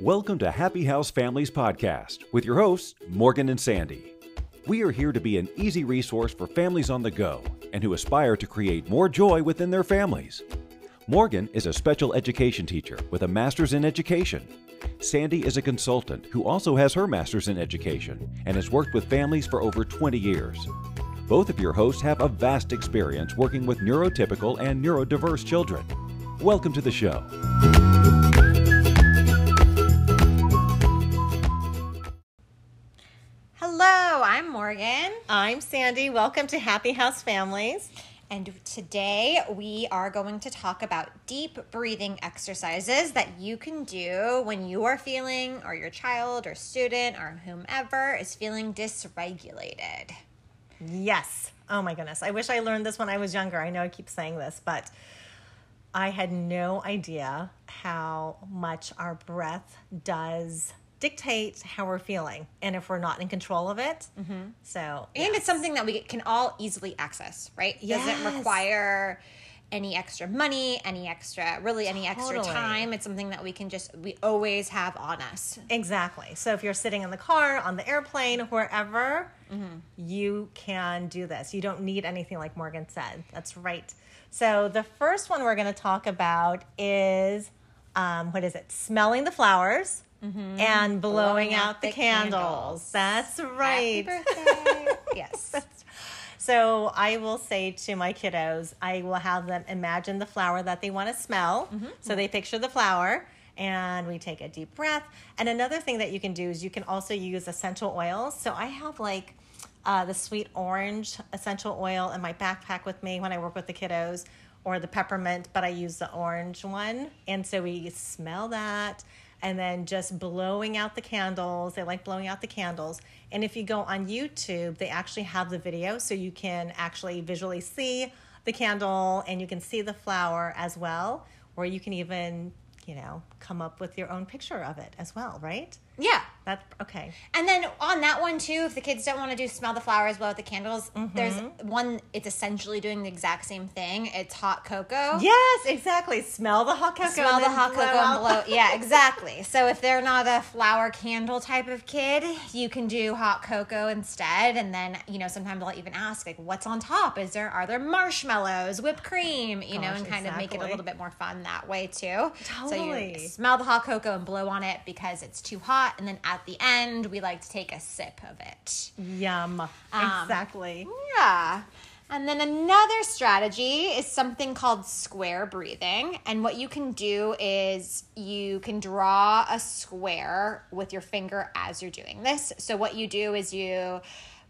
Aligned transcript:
Welcome 0.00 0.38
to 0.38 0.52
Happy 0.52 0.84
House 0.84 1.10
Families 1.10 1.50
Podcast 1.50 2.22
with 2.30 2.44
your 2.44 2.54
hosts, 2.54 2.94
Morgan 3.08 3.48
and 3.48 3.58
Sandy. 3.58 4.14
We 4.64 4.84
are 4.84 4.92
here 4.92 5.10
to 5.10 5.18
be 5.18 5.38
an 5.38 5.48
easy 5.56 5.82
resource 5.82 6.32
for 6.32 6.46
families 6.46 6.88
on 6.88 7.02
the 7.02 7.10
go 7.10 7.42
and 7.72 7.82
who 7.82 7.94
aspire 7.94 8.36
to 8.36 8.46
create 8.46 8.88
more 8.88 9.08
joy 9.08 9.42
within 9.42 9.72
their 9.72 9.82
families. 9.82 10.40
Morgan 11.08 11.48
is 11.52 11.66
a 11.66 11.72
special 11.72 12.14
education 12.14 12.64
teacher 12.64 12.96
with 13.10 13.22
a 13.22 13.28
master's 13.28 13.72
in 13.72 13.84
education. 13.84 14.46
Sandy 15.00 15.44
is 15.44 15.56
a 15.56 15.62
consultant 15.62 16.26
who 16.26 16.44
also 16.44 16.76
has 16.76 16.94
her 16.94 17.08
master's 17.08 17.48
in 17.48 17.58
education 17.58 18.30
and 18.46 18.54
has 18.54 18.70
worked 18.70 18.94
with 18.94 19.10
families 19.10 19.48
for 19.48 19.62
over 19.62 19.84
20 19.84 20.16
years. 20.16 20.64
Both 21.26 21.50
of 21.50 21.58
your 21.58 21.72
hosts 21.72 22.02
have 22.02 22.20
a 22.20 22.28
vast 22.28 22.72
experience 22.72 23.36
working 23.36 23.66
with 23.66 23.80
neurotypical 23.80 24.60
and 24.60 24.80
neurodiverse 24.80 25.44
children. 25.44 25.84
Welcome 26.40 26.72
to 26.74 26.80
the 26.80 26.92
show. 26.92 27.97
Morgan, 34.68 35.12
I'm 35.30 35.62
Sandy. 35.62 36.10
Welcome 36.10 36.46
to 36.48 36.58
Happy 36.58 36.92
House 36.92 37.22
Families. 37.22 37.88
and 38.28 38.52
today 38.66 39.40
we 39.50 39.88
are 39.90 40.10
going 40.10 40.40
to 40.40 40.50
talk 40.50 40.82
about 40.82 41.08
deep 41.26 41.58
breathing 41.70 42.18
exercises 42.20 43.12
that 43.12 43.28
you 43.40 43.56
can 43.56 43.84
do 43.84 44.42
when 44.44 44.68
you 44.68 44.84
are 44.84 44.98
feeling, 44.98 45.62
or 45.64 45.74
your 45.74 45.88
child, 45.88 46.46
or 46.46 46.54
student, 46.54 47.16
or 47.16 47.40
whomever 47.46 48.14
is 48.20 48.34
feeling 48.34 48.74
dysregulated. 48.74 50.10
Yes. 50.86 51.50
Oh 51.70 51.80
my 51.80 51.94
goodness. 51.94 52.22
I 52.22 52.32
wish 52.32 52.50
I 52.50 52.60
learned 52.60 52.84
this 52.84 52.98
when 52.98 53.08
I 53.08 53.16
was 53.16 53.32
younger. 53.32 53.58
I 53.58 53.70
know 53.70 53.84
I 53.84 53.88
keep 53.88 54.10
saying 54.10 54.36
this, 54.36 54.60
but 54.62 54.90
I 55.94 56.10
had 56.10 56.30
no 56.30 56.82
idea 56.84 57.50
how 57.64 58.36
much 58.50 58.92
our 58.98 59.14
breath 59.14 59.78
does 60.04 60.74
dictate 61.00 61.62
how 61.62 61.86
we're 61.86 61.98
feeling 61.98 62.46
and 62.62 62.74
if 62.74 62.88
we're 62.88 62.98
not 62.98 63.20
in 63.20 63.28
control 63.28 63.68
of 63.68 63.78
it. 63.78 64.06
Mm-hmm. 64.18 64.50
So, 64.62 65.08
And 65.14 65.34
it's 65.34 65.46
something 65.46 65.74
that 65.74 65.86
we 65.86 66.00
can 66.00 66.22
all 66.26 66.54
easily 66.58 66.94
access, 66.98 67.50
right? 67.56 67.76
It 67.76 67.82
Yes. 67.84 68.04
doesn't 68.06 68.36
require 68.36 69.20
any 69.70 69.94
extra 69.94 70.26
money, 70.26 70.80
any 70.84 71.06
extra, 71.06 71.60
really 71.60 71.86
any 71.86 72.06
extra 72.06 72.42
time. 72.42 72.92
It's 72.94 73.04
something 73.04 73.28
that 73.30 73.44
we 73.44 73.52
can 73.52 73.68
just, 73.68 73.94
we 73.98 74.16
always 74.22 74.70
have 74.70 74.96
on 74.96 75.20
us. 75.20 75.58
Exactly. 75.68 76.34
So 76.34 76.54
if 76.54 76.64
you're 76.64 76.72
sitting 76.74 77.02
in 77.02 77.10
the 77.10 77.18
car, 77.18 77.58
on 77.58 77.76
the 77.76 77.86
airplane, 77.88 78.40
wherever, 78.40 79.30
Mm-hmm. 79.52 79.76
you 80.06 80.50
can 80.52 81.08
do 81.08 81.26
this. 81.26 81.54
You 81.54 81.62
don't 81.62 81.80
need 81.80 82.04
anything 82.04 82.36
like 82.36 82.54
Morgan 82.54 82.86
said. 82.88 83.24
That's 83.32 83.56
right. 83.56 83.94
So 84.30 84.68
the 84.68 84.82
first 84.82 85.30
one 85.30 85.42
we're 85.42 85.54
going 85.54 85.72
to 85.72 85.80
talk 85.80 86.06
about 86.06 86.64
is 86.76 87.50
um, 87.96 88.30
what 88.32 88.44
is 88.44 88.54
it? 88.54 88.70
Smelling 88.70 89.24
the 89.24 89.30
flowers 89.30 90.02
and 90.22 91.00
blowing, 91.00 91.54
out, 91.54 91.80
the, 91.80 91.92
candles. 91.92 92.90
That's 92.92 93.38
right. 93.40 94.04
Happy 94.06 94.24
birthday. 94.24 94.96
yes. 95.14 95.54
So 96.38 96.90
I 96.94 97.18
will 97.18 97.38
say 97.38 97.72
to 97.72 97.94
my 97.94 98.12
kiddos, 98.12 98.72
I 98.80 99.02
will 99.02 99.14
have 99.14 99.46
them 99.46 99.64
imagine 99.68 100.18
the 100.18 100.26
flower 100.26 100.62
that 100.62 100.80
they 100.80 100.90
want 100.90 101.14
to 101.14 101.20
smell. 101.20 101.68
So 102.00 102.14
they 102.14 102.26
picture 102.26 102.58
the 102.58 102.68
flower 102.68 103.26
and 103.58 104.06
we 104.06 104.18
take 104.18 104.40
a 104.40 104.48
deep 104.48 104.74
breath. 104.74 105.02
And 105.36 105.48
another 105.48 105.78
thing 105.78 105.98
that 105.98 106.12
you 106.12 106.20
can 106.20 106.32
do 106.32 106.48
is 106.48 106.64
you 106.64 106.70
can 106.70 106.84
also 106.84 107.12
use 107.12 107.48
essential 107.48 107.92
oils. 107.94 108.38
So 108.38 108.54
I 108.54 108.66
have 108.66 108.98
like 108.98 109.34
uh, 109.84 110.04
the 110.04 110.14
sweet 110.14 110.48
orange 110.54 111.18
essential 111.32 111.76
oil 111.80 112.12
in 112.12 112.20
my 112.20 112.32
backpack 112.32 112.84
with 112.84 113.02
me 113.02 113.20
when 113.20 113.32
I 113.32 113.38
work 113.38 113.54
with 113.54 113.66
the 113.66 113.72
kiddos 113.72 114.24
or 114.64 114.78
the 114.78 114.88
peppermint, 114.88 115.48
but 115.52 115.64
I 115.64 115.68
use 115.68 115.98
the 115.98 116.12
orange 116.12 116.64
one. 116.64 117.10
And 117.26 117.46
so 117.46 117.62
we 117.62 117.90
smell 117.90 118.48
that 118.48 119.02
and 119.42 119.58
then 119.58 119.86
just 119.86 120.18
blowing 120.18 120.76
out 120.76 120.94
the 120.94 121.00
candles. 121.00 121.74
They 121.74 121.82
like 121.82 122.04
blowing 122.04 122.26
out 122.26 122.40
the 122.40 122.46
candles. 122.46 123.00
And 123.30 123.44
if 123.44 123.56
you 123.56 123.62
go 123.62 123.80
on 123.80 124.06
YouTube, 124.06 124.78
they 124.78 124.88
actually 124.88 125.24
have 125.24 125.50
the 125.50 125.58
video 125.58 125.98
so 125.98 126.14
you 126.14 126.30
can 126.30 126.72
actually 126.76 127.20
visually 127.20 127.60
see 127.60 128.12
the 128.44 128.52
candle 128.52 129.24
and 129.26 129.40
you 129.40 129.46
can 129.46 129.60
see 129.60 129.82
the 129.82 129.94
flower 129.94 130.54
as 130.56 130.76
well. 130.76 131.26
Or 131.56 131.66
you 131.66 131.80
can 131.80 131.92
even, 131.92 132.52
you 132.86 132.94
know, 132.94 133.22
come 133.40 133.60
up 133.60 133.80
with 133.80 133.98
your 133.98 134.10
own 134.10 134.26
picture 134.26 134.62
of 134.62 134.78
it 134.78 134.94
as 134.98 135.14
well, 135.14 135.38
right? 135.42 135.76
Yeah. 135.98 136.22
That's 136.48 136.64
okay. 136.80 137.12
And 137.34 137.46
then 137.46 137.66
on 137.78 138.00
that 138.00 138.22
one 138.22 138.38
too, 138.38 138.62
if 138.64 138.74
the 138.74 138.80
kids 138.80 139.04
don't 139.04 139.18
want 139.18 139.30
to 139.30 139.36
do 139.36 139.46
smell 139.48 139.74
the 139.74 139.82
flowers, 139.82 140.16
blow 140.16 140.28
out 140.28 140.38
the 140.38 140.42
candles, 140.42 140.90
mm-hmm. 140.96 141.14
there's 141.14 141.38
one. 141.60 142.00
It's 142.14 142.26
essentially 142.26 142.80
doing 142.80 143.02
the 143.02 143.08
exact 143.08 143.44
same 143.44 143.68
thing. 143.68 144.06
It's 144.14 144.32
hot 144.32 144.64
cocoa. 144.64 145.18
Yes, 145.20 145.66
exactly. 145.66 146.22
Smell 146.22 146.64
the 146.64 146.74
hot 146.74 146.96
cocoa. 146.96 147.10
Smell 147.10 147.38
the 147.38 147.50
hot 147.50 147.72
cocoa 147.72 147.82
out- 147.82 148.14
and 148.14 148.20
blow. 148.20 148.42
Yeah, 148.54 148.74
exactly. 148.74 149.42
So 149.42 149.66
if 149.66 149.82
they're 149.82 150.00
not 150.00 150.26
a 150.26 150.40
flower 150.40 150.88
candle 150.88 151.38
type 151.38 151.68
of 151.68 151.84
kid, 151.84 152.24
you 152.54 152.70
can 152.70 152.86
do 152.88 153.14
hot 153.14 153.42
cocoa 153.42 153.88
instead. 153.88 154.56
And 154.56 154.72
then 154.72 154.96
you 155.06 155.18
know 155.18 155.28
sometimes 155.28 155.62
I'll 155.62 155.78
even 155.78 155.92
ask 155.92 156.26
like, 156.26 156.38
what's 156.38 156.66
on 156.66 156.80
top? 156.80 157.18
Is 157.18 157.32
there 157.32 157.50
are 157.50 157.66
there 157.66 157.78
marshmallows, 157.78 158.80
whipped 158.80 159.04
cream? 159.04 159.60
You 159.60 159.80
know, 159.80 159.88
and 159.88 160.06
kind 160.06 160.26
of 160.26 160.34
make 160.38 160.54
it 160.54 160.62
a 160.62 160.66
little 160.66 160.82
bit 160.82 160.96
more 160.96 161.10
fun 161.10 161.42
that 161.42 161.68
way 161.68 161.88
too. 161.88 162.32
Totally. 162.42 163.14
So 163.14 163.20
you 163.20 163.28
smell 163.28 163.58
the 163.58 163.64
hot 163.64 163.84
cocoa 163.84 164.14
and 164.14 164.24
blow 164.24 164.48
on 164.48 164.62
it 164.62 164.80
because 164.86 165.22
it's 165.22 165.42
too 165.42 165.58
hot, 165.58 165.92
and 165.98 166.08
then 166.08 166.18
at 166.38 166.46
the 166.46 166.56
end 166.60 167.06
we 167.06 167.20
like 167.20 167.40
to 167.40 167.50
take 167.50 167.72
a 167.72 167.80
sip 167.80 168.20
of 168.30 168.38
it. 168.40 168.92
Yum. 168.96 169.60
Um, 169.60 169.68
exactly. 169.92 170.86
Yeah. 171.16 171.62
And 172.10 172.26
then 172.26 172.40
another 172.40 173.02
strategy 173.02 173.82
is 173.88 174.06
something 174.06 174.54
called 174.54 174.86
square 174.86 175.44
breathing. 175.44 176.18
And 176.24 176.42
what 176.42 176.56
you 176.56 176.68
can 176.68 176.92
do 176.92 177.34
is 177.38 178.04
you 178.16 178.60
can 178.60 178.80
draw 178.80 179.46
a 179.50 179.58
square 179.58 180.64
with 180.70 180.92
your 180.92 181.02
finger 181.02 181.50
as 181.54 181.82
you're 181.82 181.90
doing 181.90 182.22
this. 182.22 182.52
So, 182.56 182.76
what 182.76 182.94
you 182.94 183.06
do 183.06 183.34
is 183.34 183.52
you 183.52 184.00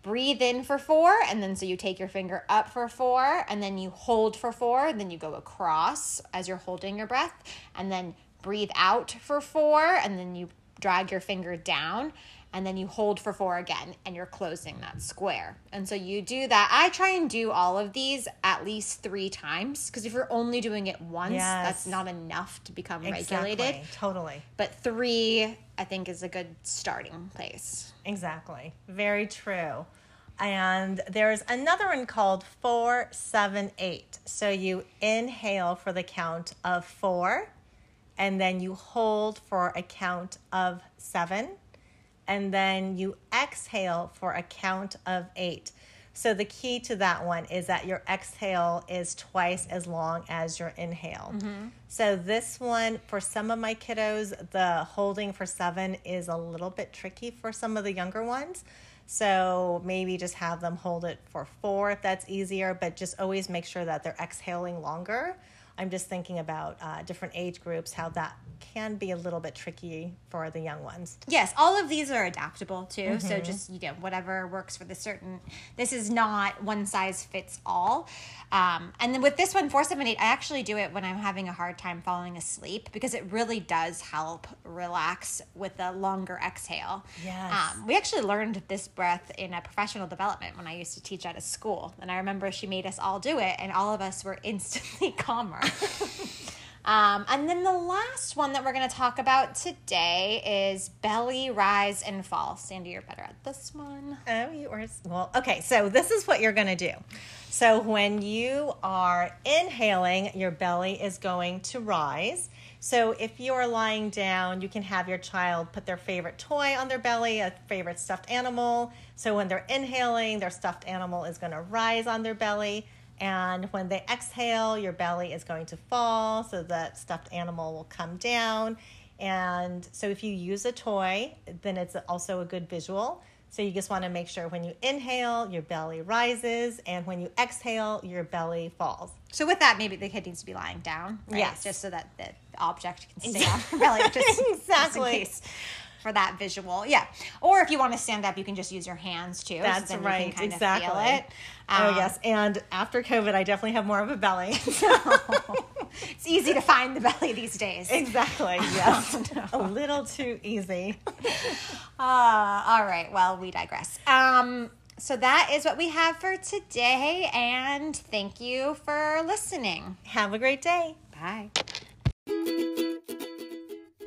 breathe 0.03 0.41
in 0.41 0.62
for 0.62 0.78
four, 0.78 1.12
and 1.28 1.43
then 1.43 1.56
so 1.56 1.66
you 1.66 1.76
take 1.76 1.99
your 1.99 2.09
finger 2.09 2.44
up 2.49 2.69
for 2.69 2.88
four, 2.88 3.44
and 3.49 3.60
then 3.60 3.76
you 3.76 3.91
hold 3.91 4.37
for 4.37 4.53
four, 4.53 4.87
and 4.87 5.00
then 5.00 5.10
you 5.10 5.19
go 5.19 5.34
across 5.34 6.20
as 6.32 6.47
you're 6.47 6.59
holding 6.59 6.97
your 6.97 7.09
breath, 7.09 7.34
and 7.75 7.91
then 7.91 8.15
breathe 8.41 8.70
out 8.76 9.10
for 9.20 9.41
four, 9.41 9.82
and 9.82 10.16
then 10.16 10.37
you 10.37 10.49
drag 10.81 11.11
your 11.11 11.21
finger 11.21 11.56
down 11.56 12.12
and 12.53 12.66
then 12.66 12.78
you 12.78 12.87
hold 12.87 13.21
for 13.21 13.34
four 13.34 13.59
again 13.59 13.94
and 14.06 14.16
you're 14.16 14.25
closing 14.25 14.81
that 14.81 15.03
square. 15.03 15.59
And 15.71 15.87
so 15.87 15.94
you 15.94 16.22
do 16.22 16.49
that. 16.49 16.69
I 16.72 16.89
try 16.89 17.11
and 17.11 17.28
do 17.28 17.50
all 17.50 17.78
of 17.78 17.93
these 17.93 18.27
at 18.43 18.65
least 18.65 19.03
three 19.03 19.28
times 19.28 19.91
because 19.91 20.06
if 20.06 20.15
you're 20.15 20.33
only 20.33 20.62
doing 20.62 20.87
it 20.87 20.99
once, 21.00 21.34
Yes. 21.34 21.67
that's 21.67 21.87
not 21.87 22.09
enough 22.09 22.65
to 22.65 22.72
become 22.72 23.03
regulated. 23.03 23.83
Totally. 23.93 24.41
But 24.56 24.75
three, 24.77 25.59
I 25.77 25.84
think, 25.84 26.09
is 26.09 26.22
a 26.22 26.28
good 26.28 26.55
starting 26.62 27.31
place. 27.34 27.93
Exactly. 28.06 28.72
Very 28.88 29.27
true. 29.27 29.84
And 30.41 31.03
there's 31.11 31.43
another 31.49 31.87
one 31.88 32.06
called 32.06 32.44
478. 32.62 34.19
So 34.25 34.49
you 34.49 34.84
inhale 35.00 35.75
for 35.75 35.93
the 35.93 36.03
count 36.03 36.55
of 36.65 36.84
four, 36.84 37.49
and 38.19 38.41
then 38.41 38.61
you 38.61 38.75
hold 38.75 39.39
for 39.39 39.73
a 39.75 39.83
count 39.83 40.39
of 40.53 40.83
seven, 40.99 41.49
and 42.27 42.53
then 42.53 42.97
you 42.97 43.17
exhale 43.33 44.11
for 44.15 44.33
a 44.33 44.43
count 44.43 44.97
of 45.06 45.27
eight. 45.37 45.73
So 46.19 46.34
the 46.34 46.45
key 46.45 46.81
to 46.81 46.97
that 46.97 47.25
one 47.25 47.45
is 47.45 47.69
that 47.69 47.87
your 47.87 48.03
exhale 48.09 48.84
is 48.89 49.15
twice 49.15 49.69
as 49.69 49.87
long 49.87 50.25
as 50.29 50.59
your 50.59 50.75
inhale. 50.77 51.33
Mm-hmm. 51.37 51.69
So 51.87 52.17
this 52.17 52.59
one 52.59 52.99
for 53.06 53.21
some 53.21 53.53
of 53.53 53.61
my 53.61 53.77
kiddos, 53.77 54.50
the 54.50 54.83
holding 54.83 55.33
for 55.33 55.47
7 55.47 55.97
is 56.05 56.27
a 56.27 56.37
little 56.37 56.71
bit 56.71 56.93
tricky 56.93 57.31
for 57.31 57.53
some 57.53 57.77
of 57.77 57.85
the 57.85 57.93
younger 57.93 58.25
ones. 58.25 58.65
So 59.06 59.81
maybe 59.85 60.17
just 60.17 60.35
have 60.35 60.61
them 60.61 60.75
hold 60.75 61.05
it 61.05 61.21
for 61.31 61.47
4 61.62 61.93
if 61.93 62.03
that's 62.03 62.29
easier, 62.29 62.75
but 62.75 62.97
just 62.97 63.21
always 63.21 63.49
make 63.49 63.65
sure 63.65 63.85
that 63.85 64.03
they're 64.03 64.17
exhaling 64.21 64.83
longer. 64.83 65.37
I'm 65.78 65.91
just 65.91 66.06
thinking 66.09 66.41
about 66.41 66.77
uh, 66.83 67.03
different 67.03 67.34
age 67.37 67.62
groups, 67.62 67.93
how 67.93 68.09
that 68.11 68.37
can 68.61 68.97
be 68.97 69.12
a 69.12 69.16
little 69.16 69.41
bit 69.41 69.55
tricky 69.55 70.12
for 70.29 70.50
the 70.50 70.61
young 70.61 70.82
ones. 70.82 71.17
Yes, 71.29 71.55
all 71.56 71.81
of 71.81 71.88
these 71.88 72.11
are 72.11 72.25
adaptable 72.26 72.85
too. 72.85 73.20
So 73.20 73.38
just 73.38 73.70
you 73.70 73.79
know 73.81 73.94
whatever 74.00 74.47
works 74.49 74.76
for 74.76 74.85
the 74.85 74.94
certain. 74.94 75.41
This 75.76 75.93
is 75.93 76.11
not 76.11 76.62
one 76.62 76.85
size 76.85 77.25
fits 77.25 77.61
all. 77.64 78.08
Um, 78.50 78.93
and 79.00 79.12
then 79.12 79.21
with 79.21 79.37
this 79.37 79.55
one, 79.55 79.69
four 79.69 79.85
seven 79.85 80.06
eight, 80.06 80.19
I 80.19 80.27
actually 80.27 80.62
do 80.62 80.77
it 80.77 80.93
when 80.93 81.05
I'm 81.05 81.17
having 81.17 81.49
a 81.49 81.53
hard 81.53 81.79
time 81.79 82.03
falling 82.03 82.37
asleep 82.37 82.89
because 82.93 83.15
it 83.15 83.25
really 83.31 83.61
does 83.61 84.00
help 84.00 84.47
relax 84.65 85.43
with 85.55 85.73
a 85.79 85.93
longer 85.93 86.41
exhale. 86.45 87.05
Yes. 87.25 87.53
Um, 87.53 87.87
we 87.87 87.97
actually 87.97 88.23
learned 88.23 88.62
this 88.69 88.89
breath 88.89 89.31
in 89.37 89.53
a 89.53 89.61
professional 89.61 90.06
development 90.06 90.56
when 90.56 90.67
I 90.67 90.77
used 90.77 90.95
to 90.95 91.03
teach 91.03 91.27
at 91.27 91.37
a 91.37 91.41
school, 91.41 91.95
and 92.00 92.11
I 92.11 92.17
remember 92.17 92.50
she 92.50 92.67
made 92.67 92.87
us 92.87 92.99
all 92.99 93.21
do 93.21 93.39
it, 93.39 93.56
and 93.59 93.73
all 93.73 93.95
of 93.95 94.00
us 94.00 94.25
were 94.25 94.39
instantly 94.43 95.12
calmer. 95.12 95.61
Um, 96.88 97.26
and 97.29 97.46
then 97.46 97.64
the 97.64 97.73
last 97.73 98.35
one 98.35 98.55
that 98.55 98.64
we're 98.64 98.73
going 98.73 98.88
to 98.88 98.96
talk 98.96 99.19
about 99.19 99.55
today 99.55 100.73
is 100.73 100.88
belly 100.88 101.50
rise 101.50 102.00
and 102.00 102.25
fall. 102.25 102.56
Sandy, 102.56 102.88
you're 102.88 103.02
better 103.02 103.20
at 103.20 103.35
this 103.44 103.75
one. 103.75 104.17
Oh, 104.26 104.50
you 104.52 104.70
are 104.70 104.82
well. 105.05 105.31
Okay, 105.37 105.61
so 105.61 105.90
this 105.90 106.11
is 106.11 106.26
what 106.26 106.40
you're 106.40 106.52
going 106.52 106.67
to 106.67 106.76
do. 106.76 106.93
So 107.50 107.79
when 107.79 108.23
you 108.23 108.73
are 108.82 109.37
inhaling, 109.44 110.31
your 110.35 110.50
belly 110.50 110.94
is 110.94 111.19
going 111.19 111.61
to 111.61 111.81
rise. 111.81 112.49
So 112.81 113.14
if 113.20 113.38
you're 113.38 113.67
lying 113.67 114.08
down, 114.08 114.62
you 114.62 114.69
can 114.70 114.82
have 114.82 115.11
your 115.11 115.19
child 115.19 115.70
put 115.73 115.84
their 115.84 115.99
favorite 115.99 116.38
toy 116.38 116.75
on 116.79 116.88
their 116.88 116.99
belly, 116.99 117.41
a 117.41 117.52
favorite 117.67 117.99
stuffed 117.99 118.31
animal. 118.31 118.94
So 119.14 119.37
when 119.37 119.49
they're 119.49 119.67
inhaling, 119.69 120.38
their 120.38 120.49
stuffed 120.49 120.88
animal 120.88 121.25
is 121.25 121.37
going 121.37 121.52
to 121.52 121.61
rise 121.61 122.06
on 122.06 122.23
their 122.23 122.34
belly. 122.34 122.87
And 123.20 123.67
when 123.67 123.88
they 123.88 124.05
exhale, 124.11 124.79
your 124.79 124.93
belly 124.93 125.32
is 125.32 125.44
going 125.44 125.67
to 125.67 125.76
fall, 125.76 126.44
so 126.44 126.62
that 126.65 126.99
stuffed 126.99 127.32
animal 127.32 127.75
will 127.75 127.87
come 127.88 128.17
down. 128.17 128.76
And 129.19 129.87
so 129.93 130.09
if 130.09 130.23
you 130.23 130.32
use 130.32 130.65
a 130.65 130.73
toy, 130.73 131.35
then 131.62 131.76
it's 131.76 131.97
also 132.09 132.41
a 132.41 132.44
good 132.44 132.69
visual. 132.69 133.23
So 133.50 133.62
you 133.62 133.70
just 133.70 133.88
want 133.88 134.05
to 134.05 134.11
make 134.11 134.29
sure 134.29 134.47
when 134.49 134.62
you 134.62 134.75
inhale, 134.82 135.50
your 135.50 135.62
belly 135.62 136.03
rises, 136.03 136.81
and 136.87 137.06
when 137.06 137.20
you 137.20 137.31
exhale, 137.38 138.00
your 138.05 138.23
belly 138.23 138.73
falls. 138.76 139.11
So 139.32 139.47
with 139.47 139.59
that, 139.61 139.76
maybe 139.79 139.97
the 139.97 140.09
kid 140.09 140.26
needs 140.26 140.41
to 140.41 140.47
be 140.47 140.55
lying 140.55 140.81
down. 140.81 141.19
Right? 141.29 141.38
Yes. 141.38 141.65
Just 141.65 141.81
so 141.81 141.88
that 141.91 142.11
the 142.19 142.29
object 142.59 143.06
can 143.20 143.32
stay 143.32 143.47
on 143.47 143.61
her 143.61 143.79
belly. 143.79 144.00
Just, 144.12 144.15
just 144.15 144.43
Exactly. 144.50 145.11
case 145.12 145.41
for 146.03 146.12
that 146.12 146.37
visual. 146.39 146.87
Yeah. 146.87 147.06
Or 147.41 147.61
if 147.61 147.71
you 147.71 147.79
want 147.79 147.93
to 147.93 147.99
stand 147.99 148.25
up, 148.25 148.37
you 148.39 148.45
can 148.45 148.55
just 148.55 148.71
use 148.73 148.87
your 148.87 148.97
hands 148.97 149.43
too. 149.43 149.56
so 149.56 149.62
That's 149.62 149.91
then 149.91 150.03
right, 150.03 150.27
You 150.27 150.33
can 150.33 150.41
kind 150.41 150.53
exactly. 150.53 150.87
Of 150.89 150.93
feel 151.06 151.15
it. 151.19 151.25
oh 151.69 151.89
Um, 151.91 151.97
yes, 151.97 152.19
and 152.25 152.62
after 152.73 153.03
COVID, 153.03 153.35
I 153.35 153.43
definitely 153.45 153.73
have 153.73 153.87
more 153.87 154.00
of 154.00 154.11
a 154.11 154.17
belly. 154.17 154.55
It's 156.11 156.29
easy 156.29 156.53
to 156.55 156.61
find 156.61 156.95
the 156.95 157.00
belly 157.00 157.33
these 157.33 157.56
days. 157.56 157.91
exactly. 157.91 158.56
Yes. 158.61 159.17
A 159.53 159.59
little 159.59 160.05
too 160.05 160.39
easy. 160.45 160.97
Uh, 161.99 162.62
all 162.69 162.85
right. 162.85 163.09
Well, 163.12 163.39
we 163.39 163.51
digress. 163.51 163.99
Um, 164.06 164.71
so 164.99 165.17
that 165.17 165.51
is 165.53 165.65
what 165.65 165.77
we 165.79 165.89
have 165.89 166.17
for 166.19 166.37
today, 166.37 167.31
and 167.33 167.97
thank 167.97 168.41
you 168.41 168.75
for 168.85 169.23
listening. 169.27 169.97
Have 170.05 170.35
a 170.35 170.39
great 170.39 170.61
day. 170.62 170.94
Bye. 171.21 171.51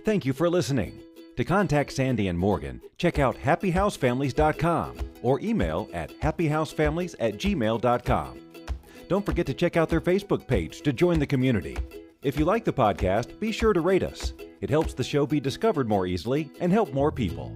Thank 0.05 0.25
you 0.25 0.33
for 0.33 0.49
listening. 0.49 0.99
To 1.37 1.43
contact 1.45 1.93
Sandy 1.93 2.27
and 2.27 2.37
Morgan, 2.37 2.81
check 2.97 3.17
out 3.17 3.37
happyhousefamilies.com 3.37 4.97
or 5.21 5.39
email 5.41 5.89
at 5.93 6.19
happyhousefamilies 6.19 7.15
at 7.19 7.35
gmail.com. 7.35 8.39
Don't 9.07 9.25
forget 9.25 9.45
to 9.45 9.53
check 9.53 9.77
out 9.77 9.89
their 9.89 10.01
Facebook 10.01 10.47
page 10.47 10.81
to 10.81 10.93
join 10.93 11.19
the 11.19 11.27
community. 11.27 11.77
If 12.21 12.37
you 12.37 12.45
like 12.45 12.65
the 12.65 12.73
podcast, 12.73 13.39
be 13.39 13.51
sure 13.51 13.73
to 13.73 13.81
rate 13.81 14.03
us. 14.03 14.33
It 14.61 14.69
helps 14.69 14.93
the 14.93 15.03
show 15.03 15.25
be 15.25 15.39
discovered 15.39 15.89
more 15.89 16.05
easily 16.05 16.51
and 16.59 16.71
help 16.71 16.93
more 16.93 17.11
people. 17.11 17.55